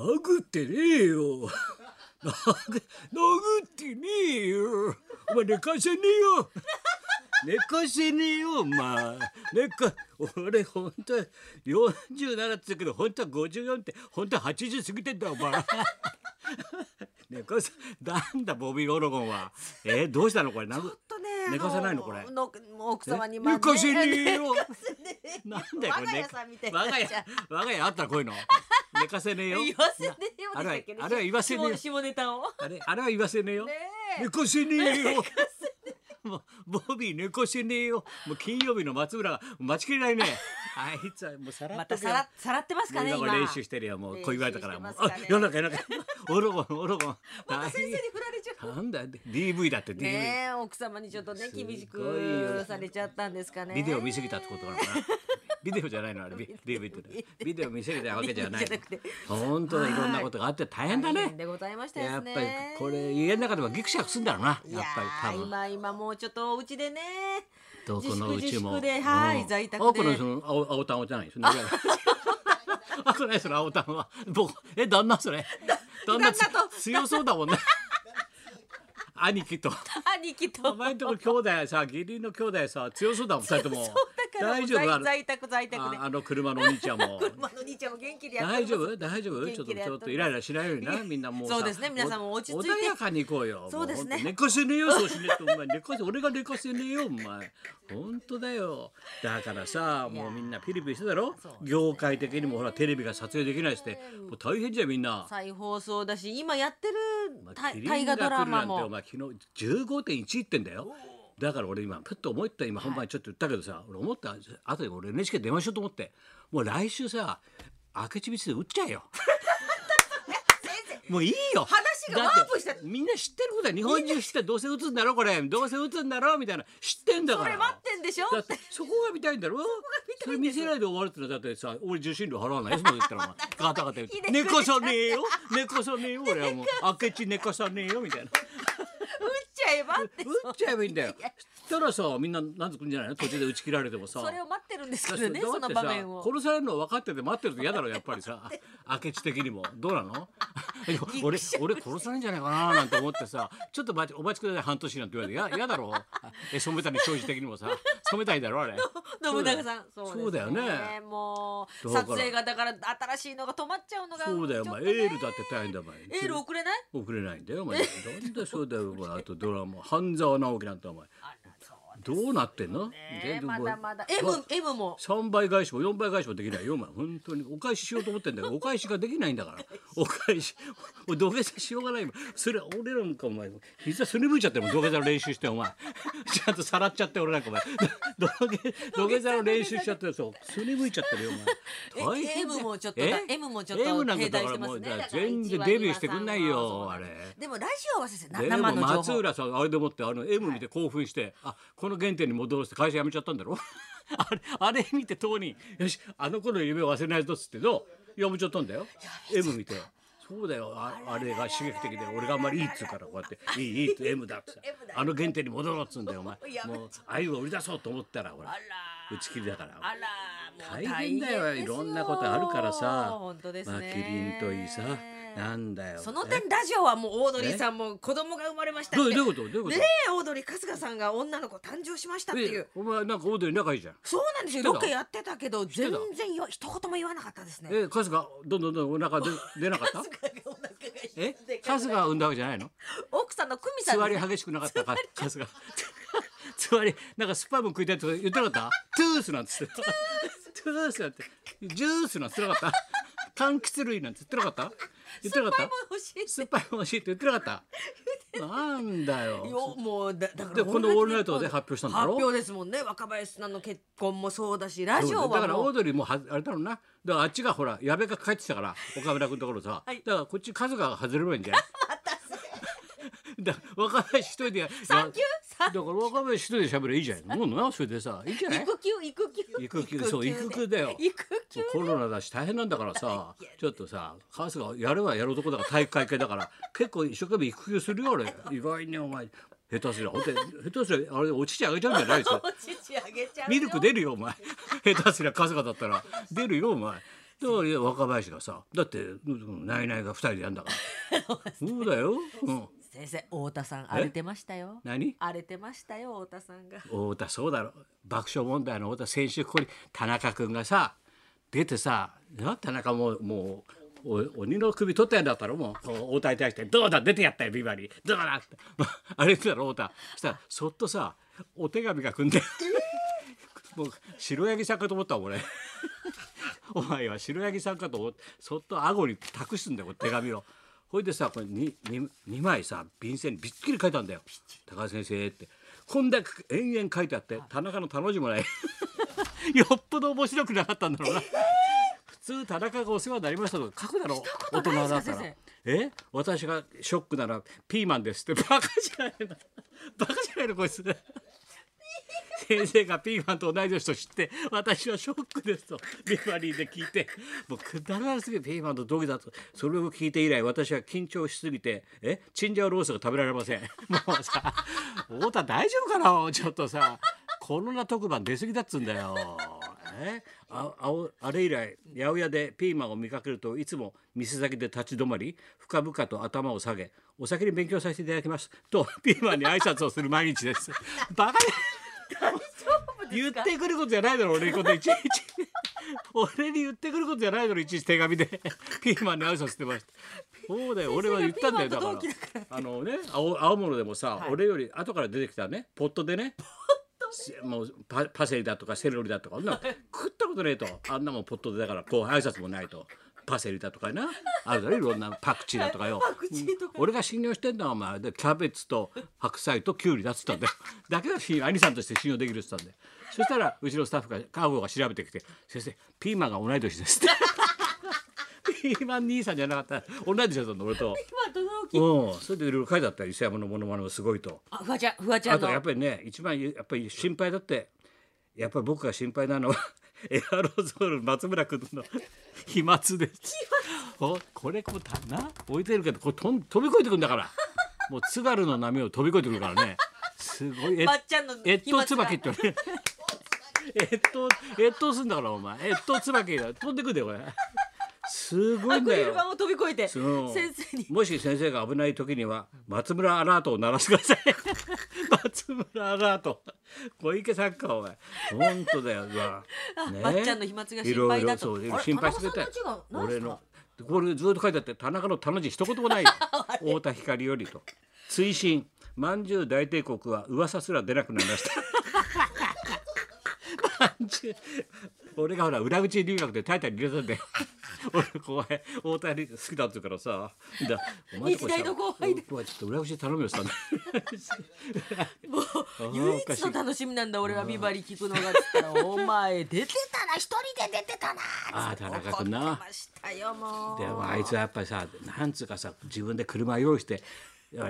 [0.00, 1.48] 殴ってねえよ。
[2.22, 2.32] 殴
[3.12, 4.96] 殴ってねえよ。
[5.30, 6.50] お前寝かせねえよ。
[7.46, 9.18] 寝かせねえよお前。
[9.52, 9.92] 寝か
[10.36, 11.14] 俺ほんと
[11.66, 15.52] 47っつうけど本当は54って本当は80過ぎてんだお前。
[17.30, 17.70] 寝かせ
[18.02, 19.52] なんだボビー・オロゴンは。
[19.84, 20.66] えー、どうしたのこれ？
[20.66, 22.24] ちょっとね寝かせないのこれ？
[22.30, 22.50] の
[22.90, 24.52] 奥様に寝かせねえよ。
[24.54, 27.54] 寝かせねえ なんだよこれ我が家さんみたいになっ我が家ちゃう。
[27.54, 28.32] 我が家あったらこういうの？
[29.00, 29.58] 寝かせねえよ。
[29.64, 31.00] 言わせねえよあれはでしたっけね。
[31.02, 31.76] あれは言わせねえよ。
[31.76, 32.54] 下下ネタを。
[32.58, 33.64] あれあれは言わせねえよ。
[33.66, 33.72] ね
[34.18, 34.22] え。
[34.22, 35.24] 寝かせねえよ。
[36.22, 36.42] もう
[36.86, 38.04] ボビー寝かせねえよ。
[38.26, 40.24] もう金曜日の松村が待ちきれないね。
[40.76, 43.26] あいつはもうさらっとまたさらさらってますかね今。
[43.28, 43.96] 今練習してるよ。
[43.96, 44.78] もうこう言われたから。
[44.78, 45.26] もうあ練習してますかね。
[45.30, 45.84] 世の中世の中。
[46.34, 47.18] オロゴンオロゴン。
[47.46, 51.66] また先生に振られなんだよ DV だって DV、ねえ奥様にちょっとねすごいよ。
[51.68, 53.74] 厳しくされちゃったんですかね。
[53.74, 54.90] ビデオ見すぎたってことなのかな。
[55.62, 56.36] ビデオじゃないのあれ。
[56.36, 58.64] ビ DV ってねビデオ見すぎたわけじゃない。
[59.28, 64.48] 本当だいろんなことがあって大変だ大ね変でございましたですやっぱりねこれ家の中ではギクシャクするんだろうな。
[64.68, 65.42] やっぱり多分。
[65.42, 67.00] ー今今もうちょっとお家でね
[67.86, 68.36] どこのうちも。
[68.36, 69.88] 自粛自粛ではいうん在宅で。
[69.88, 71.48] あこのその青青タンじゃないですね。
[73.04, 74.08] あこれその青タンは。
[74.28, 75.44] 僕え旦那それ。
[76.06, 77.58] 旦那つ旦那と強そうだもんね
[79.22, 79.70] 兄貴と。
[80.16, 80.72] 兄貴と。
[80.72, 83.94] お前んとこ兄弟さ義理の兄弟さ強そうだもん二人とも
[84.40, 84.86] 大丈夫？
[84.86, 85.96] 在在宅在宅で。
[85.98, 87.18] ああの車のお兄ちゃんも。
[87.22, 88.96] 車の兄ちゃんも元気でやって大丈夫？
[88.96, 89.46] 大丈夫？
[89.46, 90.96] ちょっとちょってとイライラしないようにな。
[91.04, 91.90] みんなもうさそうですね。
[91.90, 92.70] 皆さんも落ち着いて。
[92.70, 93.68] お穏やかに行こうよ。
[93.70, 94.22] そうですね。
[94.24, 95.66] 寝かせねえよそうしねえとお前。
[95.66, 97.52] 寝かせ俺が寝かせねえよお前。
[97.90, 98.92] 本当だよ。
[99.22, 101.34] だからさもうみんなピリピリしてたろ？
[101.42, 105.26] そう業界的にもほらテレビが撮影できないしってもう大変じゃんみんな。
[105.28, 106.94] 再放送だし今やってる
[107.44, 108.88] まあ大河ドラマが来るなんておも。
[108.90, 109.22] 前昨日
[110.24, 110.94] 15.1いってんだよ
[111.40, 116.12] だから俺今ふっと思った今本番にちょっと言ったけどさ、俺思った後で俺 NHK 電話しようと思って。
[116.52, 117.40] もう来週さ
[117.96, 119.04] 明智光で打っちゃえよ。
[121.08, 121.64] もういいよ。
[121.64, 122.74] 話がワープした。
[122.84, 125.42] みんな知ってることだよ日本中知ってどうせ打つんだろこれ。
[125.42, 126.64] どうせ打つんだろみたいな。
[126.80, 127.46] 知ってんだから。
[127.46, 128.28] それ待ってんでしょ？
[128.30, 129.58] だってそこが見たいんだろ。
[130.24, 132.72] それ見せないで終わるってのはだってさ俺受信料払わない？
[132.74, 133.36] よそんなこと言ったらお前。
[133.58, 134.30] ガタガタ言って。
[134.30, 135.24] 寝かさねえよ。
[135.50, 136.22] 寝かさねえよ。
[136.22, 136.66] 俺はもう。
[137.02, 138.30] 明智寝かさねえよみたいな
[139.70, 141.14] ちゃえばって打っちゃえばいいんだよ。
[141.18, 143.16] したらさみんななんとくんじゃないの？
[143.16, 144.20] 途中で打ち切られてもさ。
[144.20, 146.22] それを待ってるんですかだってらねその場面を。
[146.24, 148.42] 殺されるの分かってて待ってると嫌だろやっぱりさ。
[148.90, 149.62] 明智的にも。
[149.76, 150.28] どうなの？
[151.22, 155.92] 俺俺殺されるんじゃないかななんて思ってさちょっとお待ちください半年なんて言われてや嫌だろ
[156.52, 157.68] え染谷庄司的にもさ
[158.10, 158.76] 染めたいだろあれ。
[159.22, 159.84] 信長さん。
[159.94, 160.50] そうだよ。
[160.50, 161.00] ね。
[161.08, 164.62] もう撮影がだから新しいのが止まっちゃうのがそうだよ。
[164.66, 165.98] お前エールだって大変だよお前。
[166.02, 166.80] エール送れない？
[166.92, 167.78] 送れないんだよお前。
[167.78, 167.84] な
[168.28, 169.20] んでそうだよお前。
[169.20, 169.82] あとドラマ。
[169.82, 171.06] 半沢直樹なんてお前
[172.04, 172.88] どうなってんの？
[172.88, 173.20] ね。
[173.22, 174.06] 全然もうまだまだ。
[174.08, 174.96] M, M も。
[175.00, 176.90] 3倍返しも4倍返しもできないよお前。
[176.90, 177.44] 本当に。
[177.50, 179.58] お返ししようと思ってんだけどお返しができないんだから。
[179.96, 180.54] お返し
[181.08, 182.14] お土下座しようがないもん。
[182.34, 184.72] それ俺らなんかお前膝すりむいちゃってるもん。
[184.72, 185.70] 土下座の練習してお前。
[186.32, 187.62] ちゃんとさらっちゃって俺なんかお前。
[188.96, 190.52] 土下座の練習しちゃってそう。
[190.52, 191.42] すりむいちゃってるよお前。
[191.96, 195.08] え大変だ M もちょっと M もちょっと停滞してますね。
[195.10, 197.34] 全然デビューしてくんないよあれ。
[197.38, 203.56] でもラジオは先生生の情も松報浦さんあれでもってあの M 見て興奮して、あこの原点に戻ろうって会社辞めちゃったんだろ？
[204.16, 207.86] あれあれ見て当人よしあの頃の夢を忘れないぞっつってど
[208.18, 208.86] 辞めちゃったんだよ。
[209.32, 209.74] M 見て。
[210.28, 210.72] そうだよ。
[210.76, 214.38] ああれが刺激的で俺があんまりいいっつうからこうやって「いいいい」って M だ。
[214.38, 214.52] って
[214.94, 216.36] あの原点に戻ろうっつうんだよお前。
[216.66, 218.54] もう愛を売り出そうと思ったらほら。
[219.12, 219.80] 打ち切りだから。
[220.70, 221.54] 大変だよ。
[221.54, 223.18] いろんなことあるからさ。
[223.20, 223.34] まあ
[223.82, 224.82] キリンといいさ
[225.36, 229.36] なんだよそのえ点ラジオはもうオードリーさんも子供が生まれましたってどういうこと？
[229.42, 229.76] どういうこと？
[229.76, 232.60] ねえオードリー春日さんが女の子誕生しましたっていう。
[232.62, 233.94] えお前なんかオードリー仲いいじゃん。
[234.02, 234.64] そうなんですよ。
[234.64, 237.70] ロケやってたけど全然よ一言も言わなかったですね。
[237.72, 239.98] え春日どんどんどんお腹で出なかった？
[240.02, 240.74] 春日がお腹が
[241.16, 241.34] え？
[241.64, 242.70] 春日が産んだわけじゃないの？
[243.12, 244.96] 奥さんの久美さんつわり激しくなかったか？
[245.16, 245.38] 春日。
[246.56, 248.70] つわりなんかスパム食いたいとか言ってなかった？
[248.96, 249.74] トゥースなんつって
[250.62, 251.24] トゥースなんて
[251.62, 252.99] ジュースなんて言ってなかった？
[253.34, 254.72] 柑橘類なんて言ってなかった？
[255.22, 255.62] 言ってなかった？
[255.66, 257.64] も欲しい酸っぱいもん欲しいって言ってなかった？
[258.46, 259.44] なんだよ。
[259.46, 262.12] よもうだだからでこの「オールナイト」で発表したんだろ？
[262.14, 262.82] 発表ですもんね。
[262.82, 266.70] 若林さんの結婚もそうだしラジオはだだからオードリーもはあれだろうな。
[266.70, 270.02] だからあっちがほら矢部が帰ってきたから岡村君のところさ、 はい。
[270.04, 271.62] だからこっち春日が外れればいいんじゃない？
[273.42, 275.24] だ若林一人でやサンキュー？
[275.68, 277.38] から若林一人で喋ればいいじゃない。
[277.38, 278.62] もうなそれでさいいんじゃない？
[278.62, 280.96] 育休育休育休そう育休だよ。
[280.98, 281.14] 育
[281.50, 281.62] 休？
[281.72, 288.24] コロナだし大変なんだからさ ちょっとさ春日やればやる男だから体育会系だから結構一生懸命育休するよ俺。
[288.50, 289.28] 意外にお前
[289.70, 290.10] 下手すりゃ。
[290.10, 292.40] 本当に下手すりゃあれお乳あげちゃうんじゃないですよ。
[292.44, 293.56] お乳あげちゃうよ。
[293.56, 294.34] ミルク出るよお前。
[294.94, 296.04] 下手すりゃ春日だったら。
[296.32, 296.94] 出るよお前。
[297.40, 301.38] だから若林がさだってうんナイナイが二人でやんだから。
[301.58, 302.68] そうだよ、うん、
[303.00, 304.80] 先生太田さん荒れてましたよ。
[304.84, 305.16] 何？
[305.18, 306.80] 荒れてましたよ太田さんが。
[306.80, 307.72] 太田そうだろ。
[308.04, 310.94] 爆笑問題の太田先週ここに田中君がさ
[311.50, 313.64] 出てさな田中もも
[314.04, 317.00] うお鬼の首取ったやんだったらもう太田に対して「どうだ？
[317.00, 317.90] 出てやったよビバリー。
[318.04, 318.56] どうだ?」って
[319.16, 319.92] あれ言ってたろ太田。
[320.12, 321.14] そしたらそっとさ
[321.56, 322.42] お手紙が来んで
[323.76, 323.86] もう
[324.18, 325.38] 白柳さんかと思ったもん俺。
[326.74, 330.44] お前は白柳さんかと思ってそっと顎に託すんだよ手紙を。
[330.90, 334.22] ほいでさこれ 2, 2, 2枚さ便箋にびっちり書いたんだよ
[334.66, 335.48] 「高橋先生」って。
[335.86, 338.44] こんだけ延々書いてあって田中の田の字もない。
[339.54, 341.20] よっぽど面白くなかったんだろうな。
[342.06, 344.22] 普通田中がお世話になりましたとか書くだろ
[344.52, 345.02] 大人だったら。
[345.02, 345.34] 先
[345.64, 345.90] え？
[346.12, 348.40] 私がショックならピーマンですって。
[348.40, 349.36] バカじゃないの。
[349.98, 350.84] バカじゃないのこいつ
[352.48, 357.06] 先生がピーマンと同い年と知って私はショックですとビバリーで聞いて
[357.48, 362.20] もうくだらなすぎるピーマンと同義だとそれを聞いて以来私は緊張しすぎてえ？
[362.34, 363.60] チンジャオロースが食べられません。
[363.60, 364.54] もうさ
[365.08, 366.32] 太田大丈夫かな？
[366.32, 366.98] ちょっとさ
[367.40, 369.14] コロナ特番出過ぎだっつうんだよ。
[370.02, 370.22] え？
[370.48, 380.72] あああれ以来八百屋でピーマンを見かけるといつも店先で立ち止まり深々と頭を下げお酒に勉強させていただきますとピーマンに挨拶をする毎日です。
[381.14, 381.38] バカ
[383.12, 384.96] 言ってくることじゃないだろ俺にこといちいち
[386.14, 388.26] 俺に言ってくることじゃないだろいちいち手紙で。
[388.82, 389.92] ピーマンに挨拶してました。
[390.46, 392.46] そうだよ俺は言ったんだよだから。
[392.50, 395.68] あのね青青物でもさ、俺より後から出てきたね。
[395.74, 396.34] ポットでね。
[397.12, 400.80] せもうパパセリだとかセロリだとか食ったことねえと。
[400.88, 402.86] あんなもんポットでだからこう挨拶もないと
[403.30, 404.10] パセリだとかな。
[404.44, 404.76] あるだろ？
[404.76, 406.00] いろんなパクチーだとかよ。
[406.02, 406.72] パクチーとか。
[406.74, 406.82] うん。
[406.82, 410.52] 俺が信用してんのはお前でキャベツと白菜とキュウリだっつったんだよ。
[410.90, 412.74] だけが信用兄さんとして信用できるっつったんで
[413.12, 417.08] そしたらうちのスタッフがカーゴが調べてきて「先生ピーマンが同い年です」って。
[418.62, 419.74] ピーマン兄さんじゃなかった。
[419.76, 420.94] ら同い年だったの俺と。
[421.72, 423.10] うん、それでいろいろ書いてあったよ。
[423.10, 424.42] 伊勢山のものまねもすごいと。
[424.50, 425.46] あフワちゃんフワちゃんの。
[425.46, 427.70] あとやっぱりね一番やっぱり心配だって。
[428.36, 429.56] やっぱり僕が心配なのは
[430.08, 431.84] エアロゾール松村君の
[432.46, 433.34] 飛沫です。
[434.00, 435.30] おこれこうたな。
[435.48, 437.30] 置いてるけどこれとん飛び越えてくんだから。
[437.90, 439.76] もう津軽の波を飛び越えてくるからね。
[440.16, 440.82] すごい。
[440.82, 442.06] えまっちゃんの越冬飛沫が。
[442.08, 442.54] 椿ってね
[443.74, 444.28] 越冬
[444.58, 445.56] 越冬すんだからお前。
[445.70, 447.20] 越冬椿だ飛んでくんだよこれ。
[448.08, 449.04] すごいアんだよ。
[449.04, 450.86] クリル板を飛び越えて先生に。
[450.90, 454.18] もし先生が危ない時には松村アラートを鳴らしてください。
[455.24, 456.42] 松村アラート
[457.00, 457.98] 小池さんかお前。
[458.32, 459.04] 本当だよ。
[459.04, 459.44] うわ。
[459.92, 460.00] ね。
[460.02, 461.56] まっちゃんの飛沫が心配だと。
[461.58, 462.50] いろいろそう心配してくれた
[462.92, 463.40] 俺の
[463.88, 466.04] これずっと書いてあって田中の田の字一言もない。
[466.04, 466.10] よ
[466.60, 467.62] 太田光よりと。
[468.08, 468.66] 追伸。
[468.96, 471.50] まんじゅう大帝国は噂すら出なくなりました。
[473.80, 474.36] まんじゅう。
[475.16, 477.18] 俺がほら裏口留学でタイタンに入れたんで
[477.92, 480.32] 俺こう太田に好きだって言うからさ。
[480.68, 480.78] だ
[481.16, 482.24] お前日大の後輩で。
[482.30, 485.40] お前ちょっと裏口で頼むよって言ったんだも
[485.90, 490.36] う唯一の楽しみなんだ俺はビバリー聞くのがっつったらお前出てたな一人
[490.66, 491.20] で出てたな
[491.52, 492.60] あー田中君な。
[493.78, 494.86] でもあいつはやっぱりさ
[495.18, 497.02] なんつうかさ自分で車用意して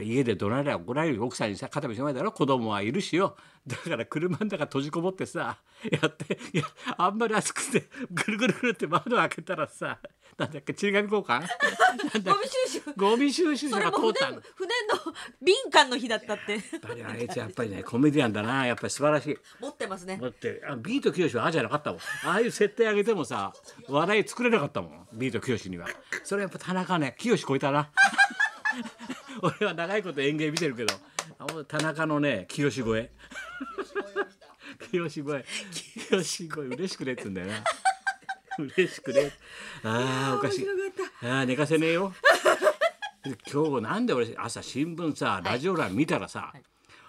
[0.03, 2.32] 家で怒られりゃ怒られるよ奥さんにさ肩身狭いだろ？
[2.32, 3.37] 子供はいるしよ。
[3.67, 5.59] だから車の中閉じこもってさ
[5.91, 6.65] やっていや
[6.97, 9.99] あんまり暑くてぐるぐるぐるって窓開けたらさ
[10.37, 11.47] なんだっけちり紙交換？
[12.25, 12.81] ゴミ収集。
[12.81, 16.52] けゴミ収集車が通ったの船の敏感の日だったって。
[16.52, 18.66] やっぱりあいつやっぱりねコメディアンだな。
[18.66, 19.38] やっぱり素晴らしい。
[19.61, 20.19] 持ってますね。
[20.21, 22.00] だってあビートきよしはああじゃなかったもん。
[22.25, 23.52] ああいう設定上げてもさ
[23.88, 25.09] 笑い作れなかったもん。
[25.14, 25.87] ビートきよしには。
[26.25, 27.90] それやっぱ田中ねきよし超えたな
[29.43, 33.11] 俺は長いこと演芸見てるけど田中のねきよし超え
[34.91, 37.65] きよし超えきよし超え嬉しくねっつうんだよな。
[38.59, 39.33] 嬉しくね。
[39.83, 40.67] あーおかしい。
[41.23, 42.12] あー寝かせねえよ。
[43.53, 46.53] 今日なんで俺朝新聞さラジオ欄見たらさ、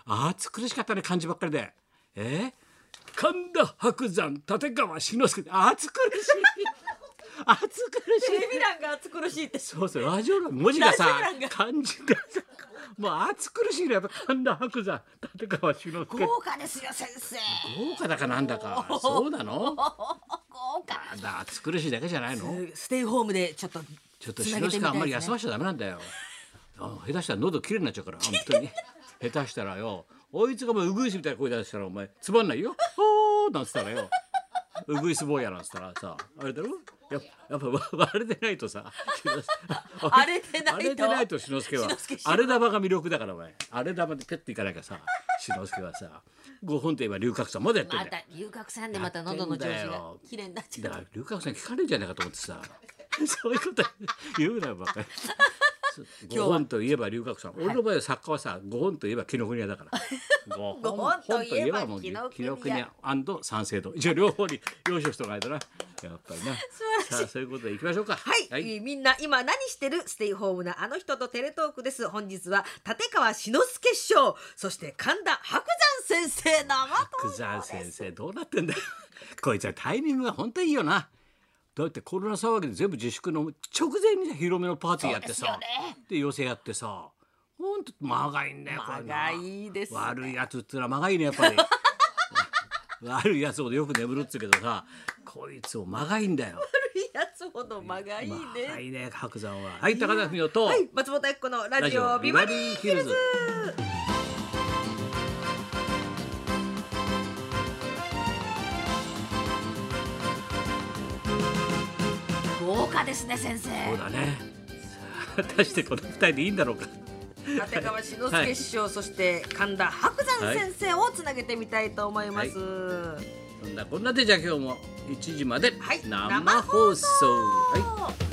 [0.05, 1.73] 暑苦しかったね漢字ばっかりで。
[2.15, 2.53] え
[3.15, 5.49] 神田伯山立川志の輔。
[5.49, 6.50] 暑苦しい
[7.45, 8.39] 暑苦しい。
[8.39, 9.59] テレビ欄が暑苦しいって。
[9.59, 11.07] そうそうラジオ欄文字がさ
[11.49, 12.41] 漢字がさ
[12.97, 15.01] もう暑苦しいねやっぱ神田伯山
[15.35, 16.25] 立川志の輔。
[16.25, 17.35] 豪華ですよ先生。
[17.89, 18.85] 豪華だかなんだか。
[19.01, 19.75] そうなの？
[19.75, 20.01] 豪華。
[21.13, 22.53] あだ暑苦しいだけじゃないの？
[22.73, 23.79] ステイホームでちょっと
[24.19, 25.99] ちょっと志の輔あんまり休ましちゃダメなんだよ。
[26.79, 28.69] あ下手したら喉きれいになっちゃうから 本当に。
[29.21, 30.05] 下手したらよ。
[30.33, 32.75] おいつがもうウグイスみたいな声出したらお前つまんないよ。
[32.95, 34.09] ほーなんつったらよ。
[34.87, 36.69] ウグイス坊やなんつったらさあれだろ？
[37.11, 38.85] やっぱやっぱわ 割れてないとさ。
[40.01, 40.73] 荒れてないと？
[40.73, 41.89] 荒れてないと志の輔は。
[42.23, 43.53] 荒れ玉が魅力だからお前。
[43.69, 44.99] 荒れ玉でペッていかなきゃさ
[45.39, 46.21] 志の輔はさ。
[46.63, 50.83] 5本といえば龍角散まだやってんまだ龍角散でまた喉の調子が綺麗になっちゃう。
[50.85, 52.61] だから龍角散聞かれんじゃないかと思ってさ。
[53.27, 53.83] そういうこと
[54.37, 55.01] 言うなよバカ
[56.27, 57.53] 5本といえば龍角散。
[57.57, 59.91] 俺の場合は作家はさ5本といえば紀ノ国屋だから。
[60.55, 62.91] 5五本といえばもう紀ノ国屋。
[63.41, 63.93] 三省堂。
[63.93, 65.55] 一応両方に両所しとかないとな。
[65.55, 66.55] やっぱりな。
[66.55, 68.15] さあそういうことでいきましょうか。
[68.15, 70.03] はい、えーみんな今何してる？
[70.05, 72.07] ステイホームなあの人とテレトークです。
[72.07, 74.35] 本日は立川志の輔師匠。
[74.55, 75.65] そして神田伯
[76.07, 76.41] 山先生。
[76.65, 78.79] 生福山先生どうなってんだよ。
[79.41, 81.09] こいつはタイミングが本当にいいよな
[81.81, 85.59] だってコロナ騒ぎで全部自粛の直前に広めのパーティーやってさ。
[86.09, 87.09] で寄せやってさ。
[87.57, 89.99] ほんと間がいいんだよ間ながいいですね。
[89.99, 91.57] 悪いやつってのは間がいいねやっぱり。
[93.03, 94.85] 悪いやつほどよく眠るっつうけどさ。
[95.25, 96.59] こいつも間がいいんだよ。
[96.95, 99.79] いいやつほど間がいいね、間がいいね白山は。
[99.79, 103.15] はい高田文夫と、はい松本明子のラジオビバリーヒルズ
[113.01, 113.69] 華ですね先生。
[113.69, 114.37] そうだね。
[114.67, 114.99] さ
[115.39, 116.87] あ果たしてこの二人でいいんだろうか。
[117.47, 124.77] 立川志の輔師匠、そして神田伯山先生をつなげてみたいと思います、そんなこんなでじゃあ今日も
[125.09, 126.01] 1時まではい。
[126.07, 128.30] 生放送、はいはい